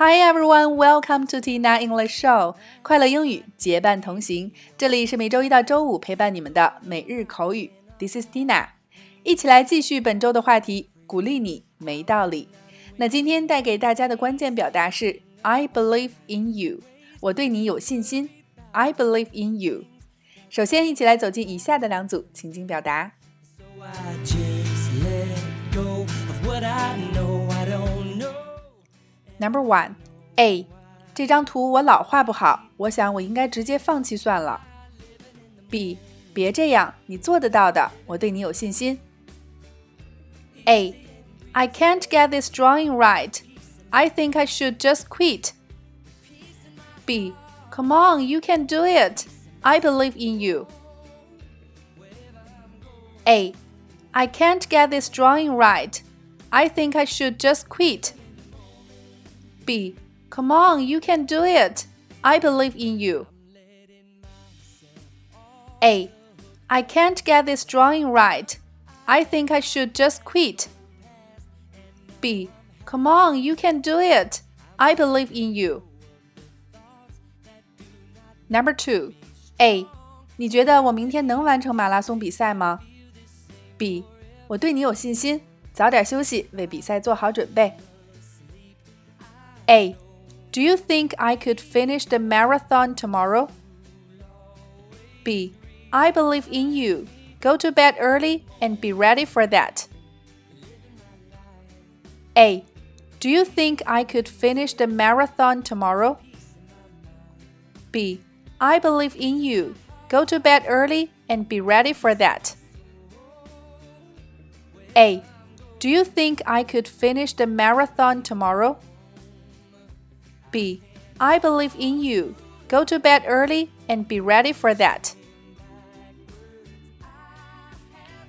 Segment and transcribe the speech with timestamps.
[0.00, 2.54] Hi everyone, welcome to Tina English Show。
[2.82, 7.72] 快乐英语结伴同行，这里是每周一到周五陪伴你们的每日口语。
[7.98, 8.68] This is Tina，
[9.24, 12.46] 一起来继续本周的话题，鼓励你没道理。
[12.94, 16.78] 那今天带给大家的关键表达是 I believe in you，
[17.18, 18.30] 我对你有信心。
[18.70, 19.82] I believe in you。
[20.48, 23.14] 首先，一起来走进以下的两组情景表达。
[29.37, 29.95] Number one,
[30.35, 30.67] A，
[31.13, 34.61] 这张图我老画不好，我想我应该直接放弃算了。
[35.69, 35.97] B，
[36.33, 38.99] 别这样，你做得到的，我对你有信心。
[40.65, 40.95] A,
[41.51, 43.41] I can't get this drawing right.
[43.89, 45.51] I think I should just quit.
[47.05, 47.33] B,
[47.69, 49.25] come on, you can do it.
[49.61, 50.67] I believe in you.
[53.25, 53.53] A,
[54.11, 56.01] I can't get this drawing right.
[56.49, 58.13] I think I should just quit.
[59.67, 59.95] B.
[60.29, 61.85] Come on, you can do it.
[62.21, 63.27] I believe in you.
[65.81, 66.09] A.
[66.67, 68.57] I can't get this drawing right.
[69.05, 70.67] I think I should just quit.
[72.21, 72.49] B.
[72.85, 74.41] Come on, you can do it.
[74.77, 75.83] I believe in you.
[78.47, 79.13] Number two.
[79.59, 79.85] A.
[80.37, 82.79] 你觉得我明天能完成马拉松比赛吗？
[83.77, 84.03] B.
[84.47, 85.41] 我对你有信心，
[85.73, 87.75] 早点休息，为比赛做好准备。
[89.68, 89.96] A.
[90.50, 93.48] Do you think I could finish the marathon tomorrow?
[95.24, 95.52] B.
[95.92, 97.06] I believe in you.
[97.40, 99.86] Go to bed early and be ready for that.
[102.36, 102.64] A.
[103.20, 106.18] Do you think I could finish the marathon tomorrow?
[107.92, 108.20] B.
[108.60, 109.74] I believe in you.
[110.08, 112.56] Go to bed early and be ready for that.
[114.96, 115.22] A.
[115.78, 118.78] Do you think I could finish the marathon tomorrow?
[120.50, 120.82] B.
[121.18, 122.34] I believe in you.
[122.68, 125.12] Go to bed early and be ready for that.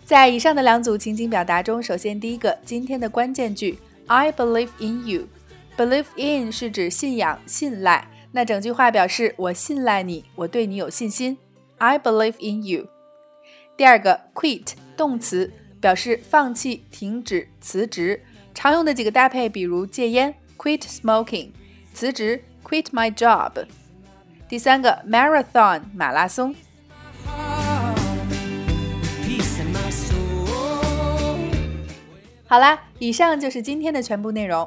[0.06, 3.78] 在以上的两组情景表达中，首先第一个，今天的关键句
[4.08, 5.28] I believe in you。
[5.78, 8.08] Believe in 是指信仰、信赖。
[8.32, 11.38] 那整句话表示我信赖你，我对你有信心。
[11.78, 12.88] I believe in you。
[13.78, 18.22] 第二个 quit 动词表示放弃、停止、辞职。
[18.54, 21.52] 常用的几个搭配，比如戒烟 quit smoking。
[22.00, 23.52] 辞职，quit my job。
[24.48, 26.56] 第三个，marathon 马拉松。
[32.48, 34.66] 好啦，以上就是今天的全部内容。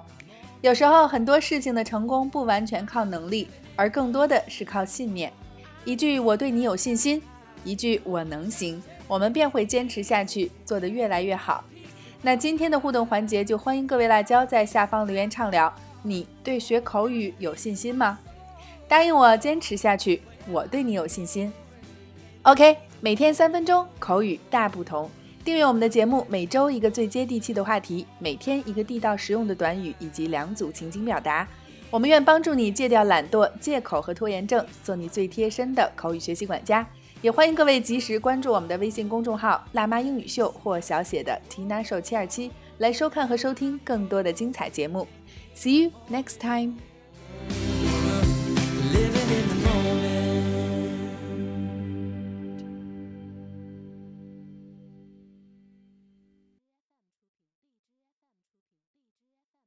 [0.61, 5.33] 有时候很多事情的成功不完全靠能力，而更多的是靠信念。
[5.87, 7.23] 一句“我对你有信心”，
[7.65, 11.65] 一句“我能行”，我们便会坚持下去，做得越来越好。
[12.21, 15.73] 那今天的互动环节，就欢迎各位辣椒在下方留言畅聊。
[16.03, 18.19] 你对学口语有信心吗？
[18.89, 20.21] 答应我坚持下去，
[20.51, 21.53] 我对你有信心。
[22.43, 25.09] OK，每天三分钟口语大不同。
[25.45, 31.49] 订阅我们的节目，每周一个最接地气的话题，每天一个地道实用的短语以及两组情景表达。
[31.91, 36.87] 我们愿帮助你戒掉懒惰、借口和拖延症，做你最贴身的口语学习管家。
[37.21, 45.07] 也欢迎各位及时关注我们的微信公众号“辣妈英语秀”或小写的 Tina 手七二七，来收看和收听更多的精彩节目。
[45.55, 46.79] See you next time.